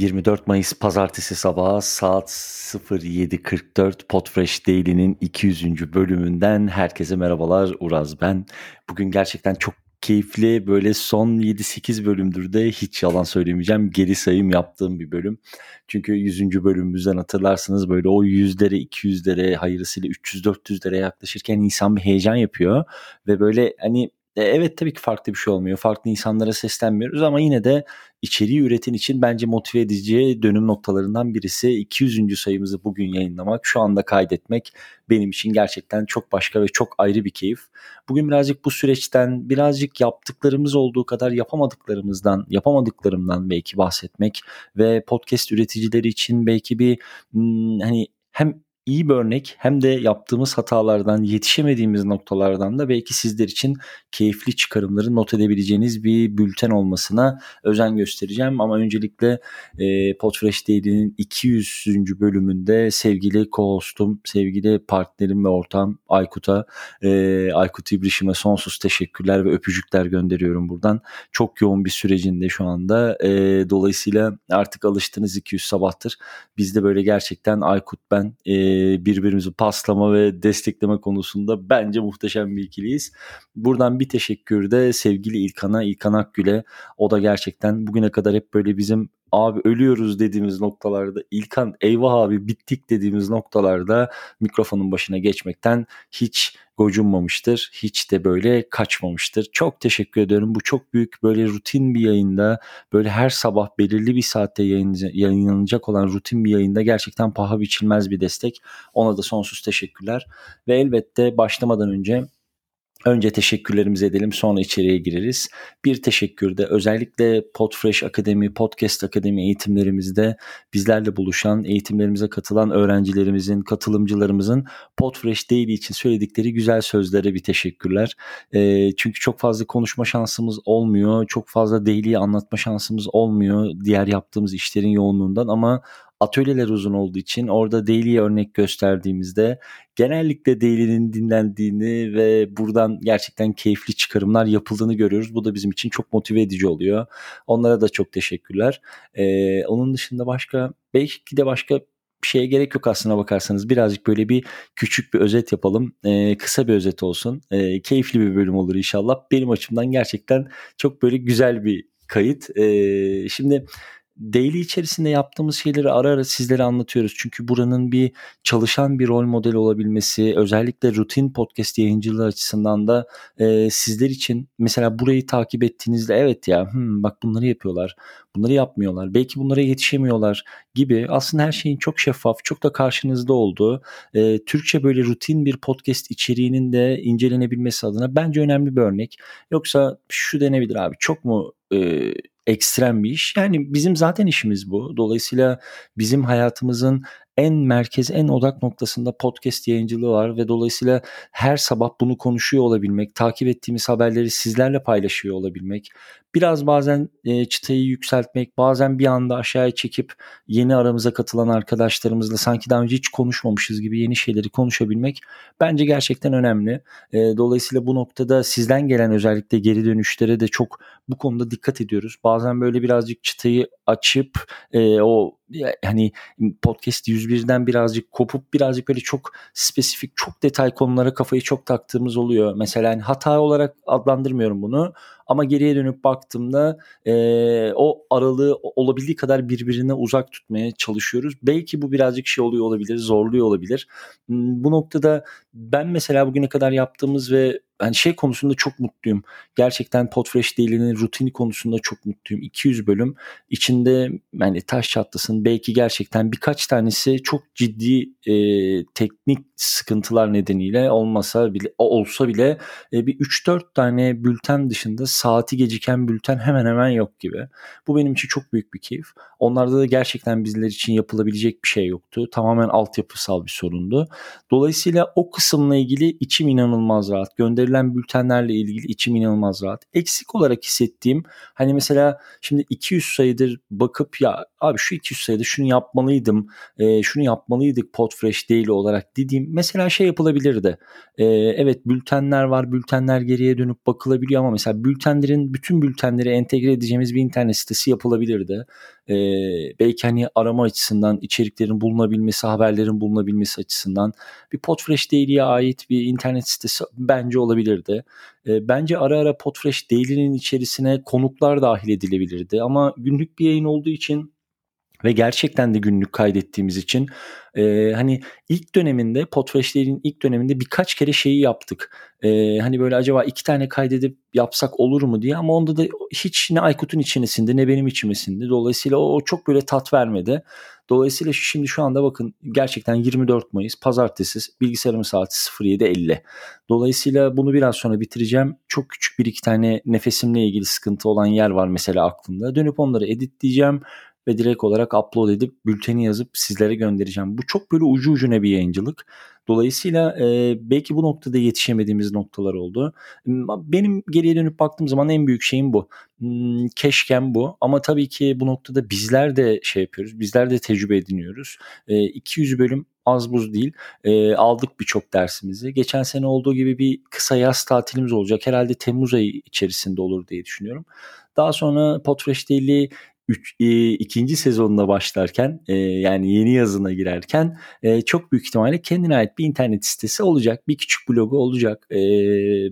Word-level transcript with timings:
24 0.00 0.46
Mayıs 0.46 0.72
Pazartesi 0.72 1.34
sabahı 1.34 1.82
saat 1.82 2.28
07.44 2.28 4.06
Podfresh 4.08 4.66
Daily'nin 4.66 5.18
200. 5.20 5.94
bölümünden 5.94 6.68
herkese 6.68 7.16
merhabalar. 7.16 7.76
Uraz 7.80 8.20
ben. 8.20 8.46
Bugün 8.90 9.10
gerçekten 9.10 9.54
çok 9.54 9.74
keyifli 10.00 10.66
böyle 10.66 10.94
son 10.94 11.28
7-8 11.28 12.04
bölümdür 12.04 12.52
de 12.52 12.70
hiç 12.70 13.02
yalan 13.02 13.22
söylemeyeceğim 13.22 13.90
geri 13.90 14.14
sayım 14.14 14.50
yaptığım 14.50 14.98
bir 15.00 15.10
bölüm. 15.10 15.38
Çünkü 15.88 16.12
100. 16.12 16.64
bölümümüzden 16.64 17.16
hatırlarsınız 17.16 17.88
böyle 17.88 18.08
o 18.08 18.24
yüzlere 18.24 18.76
200'lere 18.76 19.54
hayırlısıyla 19.54 20.10
300-400'lere 20.10 20.96
yaklaşırken 20.96 21.58
insan 21.58 21.96
bir 21.96 22.00
heyecan 22.00 22.36
yapıyor. 22.36 22.84
Ve 23.26 23.40
böyle 23.40 23.74
hani 23.80 24.10
e, 24.36 24.42
evet 24.42 24.76
tabii 24.78 24.92
ki 24.92 25.00
farklı 25.00 25.32
bir 25.32 25.38
şey 25.38 25.52
olmuyor. 25.54 25.78
Farklı 25.78 26.10
insanlara 26.10 26.52
seslenmiyoruz 26.52 27.22
ama 27.22 27.40
yine 27.40 27.64
de 27.64 27.84
içeriği 28.22 28.60
üreten 28.60 28.92
için 28.92 29.22
bence 29.22 29.46
motive 29.46 29.82
edici 29.82 30.42
dönüm 30.42 30.66
noktalarından 30.66 31.34
birisi 31.34 31.70
200. 31.70 32.40
sayımızı 32.40 32.84
bugün 32.84 33.12
yayınlamak, 33.12 33.60
şu 33.66 33.80
anda 33.80 34.02
kaydetmek 34.02 34.72
benim 35.10 35.30
için 35.30 35.52
gerçekten 35.52 36.04
çok 36.04 36.32
başka 36.32 36.62
ve 36.62 36.66
çok 36.66 36.94
ayrı 36.98 37.24
bir 37.24 37.30
keyif. 37.30 37.60
Bugün 38.08 38.28
birazcık 38.28 38.64
bu 38.64 38.70
süreçten, 38.70 39.48
birazcık 39.48 40.00
yaptıklarımız 40.00 40.74
olduğu 40.74 41.06
kadar 41.06 41.30
yapamadıklarımızdan, 41.30 42.46
yapamadıklarımdan 42.50 43.50
belki 43.50 43.76
bahsetmek 43.76 44.40
ve 44.76 45.04
podcast 45.06 45.52
üreticileri 45.52 46.08
için 46.08 46.46
belki 46.46 46.78
bir 46.78 46.98
hmm, 47.32 47.80
hani 47.80 48.06
hem 48.32 48.62
iyi 48.86 49.08
bir 49.08 49.14
örnek 49.14 49.54
hem 49.58 49.82
de 49.82 49.88
yaptığımız 49.88 50.58
hatalardan, 50.58 51.22
yetişemediğimiz 51.22 52.04
noktalardan 52.04 52.78
da 52.78 52.88
belki 52.88 53.14
sizler 53.14 53.48
için 53.48 53.76
keyifli 54.12 54.56
çıkarımları 54.56 55.14
not 55.14 55.34
edebileceğiniz 55.34 56.04
bir 56.04 56.38
bülten 56.38 56.70
olmasına 56.70 57.40
özen 57.62 57.96
göstereceğim. 57.96 58.60
Ama 58.60 58.76
öncelikle 58.76 59.40
e, 59.78 60.16
Podfresh 60.16 60.68
Daily'nin 60.68 61.14
200. 61.18 61.86
bölümünde 62.20 62.90
sevgili 62.90 63.38
co-hostum, 63.38 64.18
sevgili 64.24 64.78
partnerim 64.78 65.44
ve 65.44 65.48
ortağım 65.48 65.98
Aykut'a, 66.08 66.64
e, 67.02 67.52
Aykut 67.52 67.92
İbrişim'e 67.92 68.34
sonsuz 68.34 68.78
teşekkürler 68.78 69.44
ve 69.44 69.50
öpücükler 69.50 70.06
gönderiyorum 70.06 70.68
buradan. 70.68 71.00
Çok 71.32 71.60
yoğun 71.60 71.84
bir 71.84 71.90
sürecinde 71.90 72.48
şu 72.48 72.64
anda. 72.64 73.18
E, 73.24 73.28
dolayısıyla 73.70 74.38
artık 74.50 74.84
alıştınız 74.84 75.36
200 75.36 75.62
sabahtır. 75.62 76.18
Biz 76.56 76.74
de 76.74 76.82
böyle 76.82 77.02
gerçekten 77.02 77.60
Aykut 77.60 78.00
ben 78.10 78.34
e, 78.46 78.69
birbirimizi 79.06 79.52
paslama 79.52 80.12
ve 80.12 80.42
destekleme 80.42 81.00
konusunda 81.00 81.70
bence 81.70 82.00
muhteşem 82.00 82.56
bir 82.56 82.62
ikiliyiz. 82.62 83.12
Buradan 83.56 84.00
bir 84.00 84.08
teşekkür 84.08 84.70
de 84.70 84.92
sevgili 84.92 85.38
İlkan'a, 85.38 85.82
İlkan 85.82 86.12
Akgül'e. 86.12 86.64
O 86.96 87.10
da 87.10 87.18
gerçekten 87.18 87.86
bugüne 87.86 88.10
kadar 88.10 88.34
hep 88.34 88.54
böyle 88.54 88.76
bizim 88.76 89.10
abi 89.32 89.60
ölüyoruz 89.64 90.18
dediğimiz 90.18 90.60
noktalarda 90.60 91.20
İlkan 91.30 91.74
eyvah 91.80 92.14
abi 92.14 92.48
bittik 92.48 92.90
dediğimiz 92.90 93.30
noktalarda 93.30 94.10
mikrofonun 94.40 94.92
başına 94.92 95.18
geçmekten 95.18 95.86
hiç 96.12 96.56
gocunmamıştır. 96.76 97.70
Hiç 97.74 98.10
de 98.10 98.24
böyle 98.24 98.68
kaçmamıştır. 98.70 99.48
Çok 99.52 99.80
teşekkür 99.80 100.20
ediyorum. 100.20 100.54
Bu 100.54 100.60
çok 100.60 100.94
büyük 100.94 101.22
böyle 101.22 101.46
rutin 101.46 101.94
bir 101.94 102.00
yayında 102.00 102.60
böyle 102.92 103.10
her 103.10 103.30
sabah 103.30 103.68
belirli 103.78 104.16
bir 104.16 104.22
saatte 104.22 104.62
yayınlanacak 104.62 105.88
olan 105.88 106.06
rutin 106.06 106.44
bir 106.44 106.50
yayında 106.50 106.82
gerçekten 106.82 107.34
paha 107.34 107.60
biçilmez 107.60 108.10
bir 108.10 108.20
destek. 108.20 108.62
Ona 108.94 109.16
da 109.16 109.22
sonsuz 109.22 109.62
teşekkürler. 109.62 110.26
Ve 110.68 110.78
elbette 110.80 111.36
başlamadan 111.36 111.90
önce 111.90 112.24
Önce 113.04 113.30
teşekkürlerimizi 113.30 114.06
edelim 114.06 114.32
sonra 114.32 114.60
içeriye 114.60 114.98
gireriz. 114.98 115.48
Bir 115.84 116.02
teşekkür 116.02 116.56
de 116.56 116.66
özellikle 116.66 117.44
Podfresh 117.54 118.02
Akademi, 118.02 118.54
Podcast 118.54 119.04
Akademi 119.04 119.42
eğitimlerimizde 119.42 120.36
bizlerle 120.74 121.16
buluşan, 121.16 121.64
eğitimlerimize 121.64 122.28
katılan 122.28 122.70
öğrencilerimizin, 122.70 123.60
katılımcılarımızın 123.60 124.64
Podfresh 124.96 125.50
Daily 125.50 125.72
için 125.72 125.94
söyledikleri 125.94 126.52
güzel 126.52 126.80
sözlere 126.80 127.34
bir 127.34 127.42
teşekkürler. 127.42 128.16
E, 128.52 128.90
çünkü 128.96 129.20
çok 129.20 129.38
fazla 129.38 129.66
konuşma 129.66 130.04
şansımız 130.04 130.58
olmuyor, 130.64 131.26
çok 131.26 131.48
fazla 131.48 131.86
Daily'yi 131.86 132.18
anlatma 132.18 132.58
şansımız 132.58 133.14
olmuyor 133.14 133.70
diğer 133.84 134.06
yaptığımız 134.06 134.54
işlerin 134.54 134.88
yoğunluğundan 134.88 135.48
ama 135.48 135.82
atölyeler 136.20 136.68
uzun 136.68 136.92
olduğu 136.92 137.18
için 137.18 137.48
orada 137.48 137.86
Daily'ye 137.86 138.20
örnek 138.20 138.54
gösterdiğimizde 138.54 139.58
genellikle 139.96 140.60
Daily'nin 140.60 141.12
dinlendiğini 141.12 142.14
ve 142.14 142.56
buradan 142.56 143.00
gerçekten 143.02 143.52
keyifli 143.52 143.94
çıkarımlar 143.94 144.46
yapıldığını 144.46 144.94
görüyoruz. 144.94 145.34
Bu 145.34 145.44
da 145.44 145.54
bizim 145.54 145.70
için 145.70 145.88
çok 145.88 146.12
motive 146.12 146.42
edici 146.42 146.66
oluyor. 146.66 147.06
Onlara 147.46 147.80
da 147.80 147.88
çok 147.88 148.12
teşekkürler. 148.12 148.80
Ee, 149.14 149.64
onun 149.66 149.94
dışında 149.94 150.26
başka 150.26 150.72
belki 150.94 151.36
de 151.36 151.46
başka 151.46 151.80
bir 152.22 152.28
şeye 152.28 152.46
gerek 152.46 152.74
yok 152.74 152.86
aslına 152.86 153.16
bakarsanız. 153.16 153.68
Birazcık 153.68 154.06
böyle 154.06 154.28
bir 154.28 154.44
küçük 154.76 155.14
bir 155.14 155.18
özet 155.20 155.52
yapalım. 155.52 155.94
Ee, 156.04 156.36
kısa 156.36 156.68
bir 156.68 156.72
özet 156.72 157.02
olsun. 157.02 157.42
Ee, 157.50 157.80
keyifli 157.82 158.20
bir 158.20 158.36
bölüm 158.36 158.56
olur 158.56 158.74
inşallah. 158.74 159.14
Benim 159.32 159.50
açımdan 159.50 159.90
gerçekten 159.90 160.48
çok 160.76 161.02
böyle 161.02 161.16
güzel 161.16 161.64
bir 161.64 161.84
kayıt. 162.06 162.56
Ee, 162.56 163.28
şimdi 163.28 163.66
daily 164.20 164.60
içerisinde 164.60 165.08
yaptığımız 165.08 165.56
şeyleri 165.56 165.90
ara 165.90 166.08
ara 166.08 166.24
sizlere 166.24 166.62
anlatıyoruz. 166.62 167.14
Çünkü 167.16 167.48
buranın 167.48 167.92
bir 167.92 168.12
çalışan 168.42 168.98
bir 168.98 169.08
rol 169.08 169.24
modeli 169.24 169.56
olabilmesi, 169.56 170.34
özellikle 170.36 170.94
rutin 170.94 171.32
podcast 171.32 171.78
yayıncılığı 171.78 172.24
açısından 172.24 172.88
da 172.88 173.06
e, 173.38 173.70
sizler 173.70 174.10
için 174.10 174.48
mesela 174.58 174.98
burayı 174.98 175.26
takip 175.26 175.62
ettiğinizde 175.62 176.14
evet 176.14 176.48
ya 176.48 176.72
hmm, 176.72 177.02
bak 177.02 177.22
bunları 177.22 177.46
yapıyorlar, 177.46 177.96
bunları 178.36 178.52
yapmıyorlar, 178.52 179.14
belki 179.14 179.40
bunlara 179.40 179.60
yetişemiyorlar 179.60 180.44
gibi 180.74 181.06
aslında 181.08 181.42
her 181.42 181.52
şeyin 181.52 181.76
çok 181.76 182.00
şeffaf, 182.00 182.44
çok 182.44 182.62
da 182.62 182.72
karşınızda 182.72 183.32
olduğu 183.32 183.82
e, 184.14 184.44
Türkçe 184.44 184.82
böyle 184.82 185.04
rutin 185.04 185.44
bir 185.44 185.56
podcast 185.56 186.10
içeriğinin 186.10 186.72
de 186.72 187.02
incelenebilmesi 187.02 187.86
adına 187.86 188.16
bence 188.16 188.40
önemli 188.40 188.76
bir 188.76 188.80
örnek. 188.80 189.18
Yoksa 189.50 189.98
şu 190.08 190.40
denebilir 190.40 190.76
abi 190.76 190.96
çok 190.98 191.24
mu 191.24 191.52
e, 191.72 192.12
ekstrem 192.50 193.04
bir 193.04 193.10
iş. 193.10 193.34
Yani 193.36 193.74
bizim 193.74 193.96
zaten 193.96 194.26
işimiz 194.26 194.70
bu. 194.70 194.96
Dolayısıyla 194.96 195.58
bizim 195.98 196.24
hayatımızın 196.24 197.02
en 197.36 197.54
merkez, 197.54 198.10
en 198.10 198.28
odak 198.28 198.62
noktasında 198.62 199.16
podcast 199.16 199.68
yayıncılığı 199.68 200.10
var 200.10 200.36
ve 200.36 200.48
dolayısıyla 200.48 201.02
her 201.32 201.56
sabah 201.56 201.90
bunu 202.00 202.18
konuşuyor 202.18 202.64
olabilmek, 202.64 203.14
takip 203.14 203.48
ettiğimiz 203.48 203.88
haberleri 203.88 204.30
sizlerle 204.30 204.82
paylaşıyor 204.82 205.34
olabilmek, 205.36 205.88
biraz 206.34 206.66
bazen 206.66 207.08
e, 207.24 207.44
çıtayı 207.44 207.82
yükseltmek, 207.82 208.58
bazen 208.58 208.98
bir 208.98 209.06
anda 209.06 209.36
aşağıya 209.36 209.70
çekip 209.70 210.12
yeni 210.48 210.76
aramıza 210.76 211.12
katılan 211.12 211.48
arkadaşlarımızla 211.48 212.36
sanki 212.36 212.70
daha 212.70 212.82
önce 212.82 212.96
hiç 212.96 213.08
konuşmamışız 213.08 213.80
gibi 213.80 214.00
yeni 214.00 214.16
şeyleri 214.16 214.48
konuşabilmek 214.48 215.20
bence 215.60 215.84
gerçekten 215.84 216.32
önemli. 216.32 216.82
E, 217.12 217.18
dolayısıyla 217.18 217.86
bu 217.86 217.94
noktada 217.94 218.42
sizden 218.42 218.88
gelen 218.88 219.12
özellikle 219.12 219.58
geri 219.58 219.84
dönüşlere 219.84 220.40
de 220.40 220.48
çok 220.48 220.80
bu 221.08 221.18
konuda 221.18 221.50
dikkat 221.50 221.80
ediyoruz. 221.80 222.16
Bazen 222.24 222.60
böyle 222.60 222.82
birazcık 222.82 223.24
çıtayı 223.24 223.68
açıp 223.86 224.30
e, 224.72 225.00
o 225.02 225.40
hani 225.84 226.12
podcast 226.62 227.08
101'den 227.08 227.66
birazcık 227.66 228.12
kopup 228.12 228.54
birazcık 228.54 228.88
böyle 228.88 229.00
çok 229.00 229.32
spesifik 229.54 230.12
çok 230.16 230.42
detay 230.42 230.74
konulara 230.74 231.14
kafayı 231.14 231.42
çok 231.42 231.66
taktığımız 231.66 232.16
oluyor. 232.16 232.54
Mesela 232.56 232.90
hani 232.90 233.02
hata 233.02 233.40
olarak 233.40 233.76
adlandırmıyorum 233.86 234.62
bunu 234.62 234.92
ama 235.30 235.44
geriye 235.44 235.76
dönüp 235.76 236.04
baktığımda 236.04 236.78
e, 237.04 237.12
o 237.74 238.06
aralığı 238.10 238.58
olabildiği 238.62 239.16
kadar 239.16 239.48
birbirine 239.48 239.94
uzak 239.94 240.32
tutmaya 240.32 240.72
çalışıyoruz. 240.72 241.34
Belki 241.42 241.82
bu 241.82 241.92
birazcık 241.92 242.26
şey 242.26 242.44
oluyor 242.44 242.64
olabilir, 242.64 242.96
zorluyor 242.96 243.46
olabilir. 243.46 243.88
Bu 244.28 244.70
noktada 244.70 245.24
ben 245.54 245.88
mesela 245.88 246.26
bugüne 246.26 246.48
kadar 246.48 246.72
yaptığımız 246.72 247.32
ve 247.32 247.60
yani 247.80 247.94
şey 247.94 248.16
konusunda 248.16 248.54
çok 248.54 248.78
mutluyum. 248.78 249.22
Gerçekten 249.56 250.10
Podfresh 250.10 250.58
Daily'nin 250.58 250.96
rutini 250.96 251.32
konusunda 251.32 251.76
çok 251.82 252.06
mutluyum. 252.06 252.42
200 252.42 252.86
bölüm 252.86 253.14
içinde 253.50 254.10
yani 254.34 254.60
taş 254.62 254.90
çatlasın 254.90 255.44
belki 255.44 255.72
gerçekten 255.72 256.32
birkaç 256.32 256.66
tanesi 256.66 257.22
çok 257.22 257.54
ciddi 257.54 258.10
e, 258.26 258.34
teknik 258.94 259.38
sıkıntılar 259.56 260.32
nedeniyle 260.32 260.90
olmasa 260.90 261.54
bile 261.54 261.72
olsa 261.78 262.28
bile 262.28 262.58
e, 262.92 263.06
bir 263.06 263.18
3-4 263.18 263.62
tane 263.74 264.24
bülten 264.24 264.70
dışında 264.70 265.06
saati 265.06 265.56
geciken 265.56 266.08
bülten 266.08 266.38
hemen 266.38 266.66
hemen 266.66 266.88
yok 266.88 267.18
gibi. 267.18 267.48
Bu 267.86 267.96
benim 267.96 268.12
için 268.12 268.28
çok 268.28 268.52
büyük 268.52 268.74
bir 268.74 268.80
keyif. 268.80 269.06
Onlarda 269.38 269.78
da 269.78 269.86
gerçekten 269.86 270.44
bizler 270.44 270.66
için 270.66 270.92
yapılabilecek 270.92 271.64
bir 271.64 271.68
şey 271.68 271.86
yoktu. 271.86 272.30
Tamamen 272.32 272.68
altyapısal 272.68 273.44
bir 273.44 273.50
sorundu. 273.50 274.08
Dolayısıyla 274.50 275.12
o 275.14 275.30
kısımla 275.30 275.76
ilgili 275.76 276.16
içim 276.20 276.48
inanılmaz 276.48 277.10
rahat. 277.10 277.36
Gönderilen 277.36 277.69
bültenlerle 277.96 278.54
ilgili 278.54 278.86
içim 278.86 279.16
inanılmaz 279.16 279.62
rahat. 279.62 279.82
Eksik 279.94 280.34
olarak 280.34 280.64
hissettiğim 280.64 281.22
hani 281.54 281.74
mesela 281.74 282.18
şimdi 282.40 282.64
200 282.70 283.04
sayıdır 283.04 283.60
bakıp 283.70 284.20
ya 284.20 284.46
abi 284.60 284.78
şu 284.78 284.94
200 284.94 285.20
sayıda 285.20 285.42
şunu 285.44 285.66
yapmalıydım, 285.66 286.46
e, 286.78 287.02
şunu 287.02 287.24
yapmalıydık 287.24 287.92
Podfresh 287.92 288.48
değil 288.50 288.68
olarak 288.68 289.16
dediğim 289.16 289.46
mesela 289.54 289.90
şey 289.90 290.06
yapılabilirdi. 290.06 290.78
E, 291.18 291.24
evet 291.24 291.86
bültenler 291.86 292.44
var, 292.44 292.72
bültenler 292.72 293.20
geriye 293.20 293.58
dönüp 293.58 293.86
bakılabiliyor 293.86 294.40
ama 294.40 294.50
mesela 294.50 294.84
bültenlerin 294.84 295.54
bütün 295.54 295.82
bültenleri 295.82 296.28
entegre 296.28 296.72
edeceğimiz 296.72 297.14
bir 297.14 297.20
internet 297.20 297.56
sitesi 297.56 297.90
yapılabilirdi. 297.90 298.66
E, 299.10 299.14
belki 299.80 300.06
hani 300.06 300.28
arama 300.34 300.62
açısından 300.62 301.18
içeriklerin 301.22 301.80
bulunabilmesi, 301.80 302.46
haberlerin 302.46 303.00
bulunabilmesi 303.00 303.60
açısından 303.60 304.12
bir 304.52 304.58
Podfresh 304.58 305.12
Daily'ye 305.12 305.42
ait 305.42 305.90
bir 305.90 306.04
internet 306.04 306.48
sitesi 306.48 306.84
bence 306.98 307.38
olabilirdi. 307.38 308.04
E, 308.46 308.68
bence 308.68 308.98
ara 308.98 309.18
ara 309.18 309.36
Podfresh 309.36 309.90
Daily'nin 309.90 310.32
içerisine 310.32 311.02
konuklar 311.02 311.62
dahil 311.62 311.88
edilebilirdi 311.88 312.62
ama 312.62 312.94
günlük 312.96 313.38
bir 313.38 313.46
yayın 313.46 313.64
olduğu 313.64 313.90
için 313.90 314.32
ve 315.04 315.12
gerçekten 315.12 315.74
de 315.74 315.78
günlük 315.78 316.12
kaydettiğimiz 316.12 316.76
için 316.76 317.08
e, 317.54 317.92
hani 317.92 318.20
ilk 318.48 318.74
döneminde 318.74 319.24
Podfresh'lerin 319.24 320.00
ilk 320.04 320.22
döneminde 320.22 320.60
birkaç 320.60 320.94
kere 320.94 321.12
şeyi 321.12 321.40
yaptık. 321.40 321.96
E, 322.22 322.58
hani 322.58 322.80
böyle 322.80 322.96
acaba 322.96 323.24
iki 323.24 323.44
tane 323.44 323.68
kaydedip 323.68 324.18
yapsak 324.34 324.80
olur 324.80 325.02
mu 325.02 325.22
diye 325.22 325.36
ama 325.36 325.54
onda 325.54 325.76
da 325.76 325.82
hiç 326.14 326.50
ne 326.50 326.60
Aykut'un 326.60 326.98
içimesinde 326.98 327.56
ne 327.56 327.68
benim 327.68 327.86
içimesinde. 327.86 328.48
Dolayısıyla 328.48 328.98
o, 328.98 329.14
o 329.14 329.20
çok 329.20 329.46
böyle 329.46 329.60
tat 329.60 329.92
vermedi. 329.92 330.42
Dolayısıyla 330.90 331.32
şimdi 331.32 331.68
şu 331.68 331.82
anda 331.82 332.02
bakın 332.02 332.34
gerçekten 332.52 332.94
24 332.94 333.52
Mayıs 333.52 333.80
pazartesi 333.80 334.38
bilgisayarımın 334.60 335.02
saati 335.02 335.34
07.50. 335.34 336.22
Dolayısıyla 336.68 337.36
bunu 337.36 337.52
biraz 337.52 337.76
sonra 337.76 338.00
bitireceğim. 338.00 338.56
Çok 338.68 338.88
küçük 338.88 339.18
bir 339.18 339.26
iki 339.26 339.40
tane 339.40 339.82
nefesimle 339.86 340.44
ilgili 340.44 340.64
sıkıntı 340.64 341.08
olan 341.08 341.26
yer 341.26 341.50
var 341.50 341.68
mesela 341.68 342.06
aklımda. 342.06 342.54
Dönüp 342.54 342.80
onları 342.80 343.06
editleyeceğim 343.06 343.82
ve 344.28 344.38
direkt 344.38 344.64
olarak 344.64 344.94
upload 344.94 345.28
edip 345.28 345.54
bülteni 345.66 346.04
yazıp 346.04 346.30
sizlere 346.32 346.74
göndereceğim. 346.74 347.38
Bu 347.38 347.42
çok 347.46 347.72
böyle 347.72 347.84
ucu 347.84 348.12
ucuna 348.12 348.42
bir 348.42 348.50
yayıncılık. 348.50 349.06
Dolayısıyla 349.48 350.16
e, 350.20 350.56
belki 350.60 350.94
bu 350.94 351.02
noktada 351.02 351.38
yetişemediğimiz 351.38 352.12
noktalar 352.12 352.54
oldu. 352.54 352.94
Benim 353.26 354.02
geriye 354.10 354.36
dönüp 354.36 354.58
baktığım 354.58 354.88
zaman 354.88 355.08
en 355.08 355.26
büyük 355.26 355.42
şeyim 355.42 355.72
bu. 355.72 355.88
Hmm, 356.18 356.68
keşkem 356.76 357.34
bu 357.34 357.56
ama 357.60 357.82
tabii 357.82 358.08
ki 358.08 358.40
bu 358.40 358.46
noktada 358.46 358.90
bizler 358.90 359.36
de 359.36 359.60
şey 359.62 359.82
yapıyoruz. 359.82 360.20
Bizler 360.20 360.50
de 360.50 360.58
tecrübe 360.58 360.96
ediniyoruz. 360.96 361.58
E, 361.88 362.02
200 362.04 362.58
bölüm 362.58 362.86
az 363.06 363.32
buz 363.32 363.54
değil. 363.54 363.72
E, 364.04 364.34
aldık 364.34 364.80
birçok 364.80 365.12
dersimizi. 365.12 365.74
Geçen 365.74 366.02
sene 366.02 366.26
olduğu 366.26 366.54
gibi 366.54 366.78
bir 366.78 367.00
kısa 367.10 367.36
yaz 367.36 367.64
tatilimiz 367.64 368.12
olacak. 368.12 368.46
Herhalde 368.46 368.74
Temmuz 368.74 369.14
ayı 369.14 369.30
içerisinde 369.46 370.02
olur 370.02 370.26
diye 370.26 370.44
düşünüyorum. 370.44 370.84
Daha 371.36 371.52
sonra 371.52 372.02
Potfresh 372.02 372.50
Daily 372.50 372.88
üç, 373.30 373.54
e, 373.60 373.90
ikinci 373.90 374.36
sezonuna 374.36 374.88
başlarken 374.88 375.60
e, 375.68 375.74
yani 375.76 376.32
yeni 376.32 376.52
yazına 376.54 376.92
girerken 376.92 377.58
e, 377.82 378.02
çok 378.02 378.32
büyük 378.32 378.46
ihtimalle 378.46 378.82
kendine 378.82 379.16
ait 379.16 379.38
bir 379.38 379.44
internet 379.44 379.86
sitesi 379.86 380.22
olacak. 380.22 380.68
Bir 380.68 380.76
küçük 380.76 381.08
blogu 381.08 381.38
olacak. 381.38 381.86
E, 381.90 381.96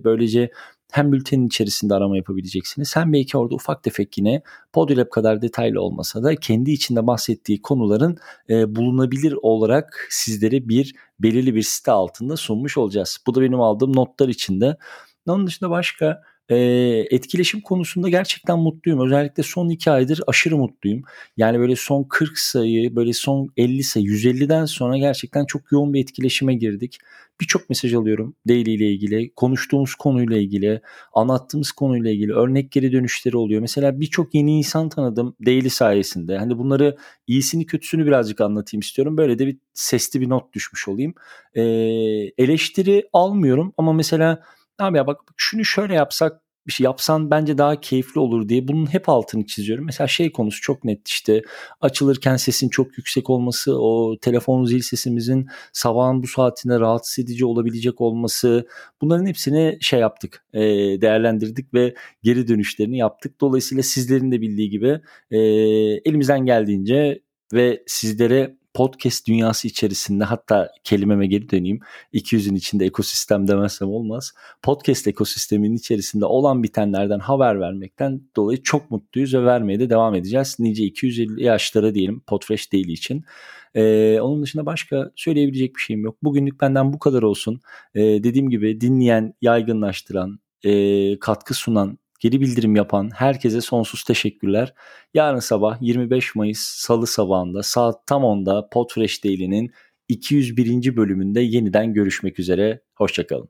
böylece 0.03 0.51
hem 0.91 1.11
bültenin 1.11 1.47
içerisinde 1.47 1.93
arama 1.93 2.17
yapabileceksiniz. 2.17 2.95
Hem 2.95 3.13
belki 3.13 3.37
orada 3.37 3.55
ufak 3.55 3.83
tefek 3.83 4.17
yine 4.17 4.41
Podilab 4.73 5.09
kadar 5.09 5.41
detaylı 5.41 5.81
olmasa 5.81 6.23
da 6.23 6.35
kendi 6.35 6.71
içinde 6.71 7.07
bahsettiği 7.07 7.61
konuların 7.61 8.17
e, 8.49 8.75
bulunabilir 8.75 9.35
olarak 9.41 10.07
sizlere 10.09 10.69
bir 10.69 10.95
belirli 11.19 11.55
bir 11.55 11.61
site 11.61 11.91
altında 11.91 12.37
sunmuş 12.37 12.77
olacağız. 12.77 13.17
Bu 13.27 13.35
da 13.35 13.41
benim 13.41 13.61
aldığım 13.61 13.95
notlar 13.95 14.27
içinde. 14.27 14.77
Onun 15.27 15.47
dışında 15.47 15.69
başka 15.69 16.21
e, 16.49 16.57
etkileşim 17.11 17.61
konusunda 17.61 18.09
gerçekten 18.09 18.59
mutluyum. 18.59 19.05
Özellikle 19.05 19.43
son 19.43 19.69
iki 19.69 19.91
aydır 19.91 20.21
aşırı 20.27 20.57
mutluyum. 20.57 21.01
Yani 21.37 21.59
böyle 21.59 21.75
son 21.75 22.03
40 22.03 22.37
sayı, 22.39 22.95
böyle 22.95 23.13
son 23.13 23.49
50 23.57 23.83
sayı, 23.83 24.05
150'den 24.05 24.65
sonra 24.65 24.97
gerçekten 24.97 25.45
çok 25.45 25.71
yoğun 25.71 25.93
bir 25.93 26.01
etkileşime 26.01 26.53
girdik. 26.53 26.97
Birçok 27.41 27.69
mesaj 27.69 27.93
alıyorum 27.93 28.35
Daily 28.47 28.73
ile 28.73 28.91
ilgili, 28.91 29.33
konuştuğumuz 29.35 29.95
konuyla 29.95 30.37
ilgili, 30.37 30.81
anlattığımız 31.13 31.71
konuyla 31.71 32.11
ilgili 32.11 32.33
örnek 32.33 32.71
geri 32.71 32.91
dönüşleri 32.91 33.37
oluyor. 33.37 33.61
Mesela 33.61 33.99
birçok 33.99 34.35
yeni 34.35 34.57
insan 34.57 34.89
tanıdım 34.89 35.35
Daily 35.45 35.69
sayesinde. 35.69 36.37
Hani 36.37 36.57
bunları 36.57 36.97
iyisini 37.27 37.65
kötüsünü 37.65 38.05
birazcık 38.05 38.41
anlatayım 38.41 38.81
istiyorum. 38.81 39.17
Böyle 39.17 39.39
de 39.39 39.47
bir 39.47 39.57
sesli 39.73 40.21
bir 40.21 40.29
not 40.29 40.53
düşmüş 40.53 40.87
olayım. 40.87 41.13
Ee, 41.53 41.61
eleştiri 42.37 43.09
almıyorum 43.13 43.73
ama 43.77 43.93
mesela 43.93 44.43
abi 44.79 44.97
ya 44.97 45.07
bak 45.07 45.21
şunu 45.37 45.65
şöyle 45.65 45.93
yapsak 45.93 46.41
bir 46.67 46.73
şey 46.73 46.83
yapsan 46.83 47.31
bence 47.31 47.57
daha 47.57 47.81
keyifli 47.81 48.19
olur 48.19 48.49
diye 48.49 48.67
bunun 48.67 48.93
hep 48.93 49.09
altını 49.09 49.45
çiziyorum. 49.45 49.85
Mesela 49.85 50.07
şey 50.07 50.31
konusu 50.31 50.61
çok 50.61 50.83
net 50.83 51.07
işte 51.07 51.41
açılırken 51.81 52.35
sesin 52.37 52.69
çok 52.69 52.97
yüksek 52.97 53.29
olması, 53.29 53.81
o 53.81 54.17
telefon 54.21 54.65
zil 54.65 54.81
sesimizin 54.81 55.47
sabahın 55.73 56.23
bu 56.23 56.27
saatinde 56.27 56.79
rahatsız 56.79 57.25
edici 57.25 57.45
olabilecek 57.45 58.01
olması 58.01 58.67
bunların 59.01 59.25
hepsini 59.25 59.77
şey 59.81 59.99
yaptık, 59.99 60.45
e, 60.53 60.61
değerlendirdik 61.01 61.73
ve 61.73 61.95
geri 62.23 62.47
dönüşlerini 62.47 62.97
yaptık. 62.97 63.41
Dolayısıyla 63.41 63.83
sizlerin 63.83 64.31
de 64.31 64.41
bildiği 64.41 64.69
gibi 64.69 65.01
e, 65.31 65.37
elimizden 66.05 66.45
geldiğince 66.45 67.21
ve 67.53 67.83
sizlere 67.87 68.58
podcast 68.73 69.27
dünyası 69.27 69.67
içerisinde 69.67 70.23
hatta 70.23 70.71
kelimeme 70.83 71.27
geri 71.27 71.49
döneyim. 71.49 71.79
200'ün 72.13 72.55
içinde 72.55 72.85
ekosistem 72.85 73.47
demezsem 73.47 73.87
olmaz. 73.87 74.31
Podcast 74.61 75.07
ekosisteminin 75.07 75.75
içerisinde 75.75 76.25
olan 76.25 76.63
bitenlerden 76.63 77.19
haber 77.19 77.59
vermekten 77.59 78.21
dolayı 78.35 78.63
çok 78.63 78.91
mutluyuz 78.91 79.33
ve 79.33 79.45
vermeye 79.45 79.79
de 79.79 79.89
devam 79.89 80.15
edeceğiz. 80.15 80.55
Nice 80.59 80.83
250 80.83 81.43
yaşlara 81.43 81.95
diyelim 81.95 82.19
Podfresh 82.19 82.71
değil 82.71 82.87
için. 82.87 83.25
Ee, 83.75 84.19
onun 84.21 84.43
dışında 84.43 84.65
başka 84.65 85.11
söyleyebilecek 85.15 85.75
bir 85.75 85.81
şeyim 85.81 86.03
yok. 86.03 86.17
Bugünlük 86.23 86.61
benden 86.61 86.93
bu 86.93 86.99
kadar 86.99 87.23
olsun. 87.23 87.61
Ee, 87.95 88.01
dediğim 88.01 88.49
gibi 88.49 88.81
dinleyen, 88.81 89.33
yaygınlaştıran, 89.41 90.39
e, 90.63 91.19
katkı 91.19 91.53
sunan 91.53 91.97
geri 92.19 92.41
bildirim 92.41 92.75
yapan 92.75 93.09
herkese 93.15 93.61
sonsuz 93.61 94.03
teşekkürler. 94.03 94.73
Yarın 95.13 95.39
sabah 95.39 95.81
25 95.81 96.35
Mayıs 96.35 96.59
Salı 96.59 97.07
sabahında 97.07 97.63
saat 97.63 98.07
tam 98.07 98.23
10'da 98.23 98.69
Podfresh 98.69 99.23
Daily'nin 99.23 99.71
201. 100.07 100.95
bölümünde 100.95 101.41
yeniden 101.41 101.93
görüşmek 101.93 102.39
üzere. 102.39 102.81
Hoşçakalın. 102.95 103.49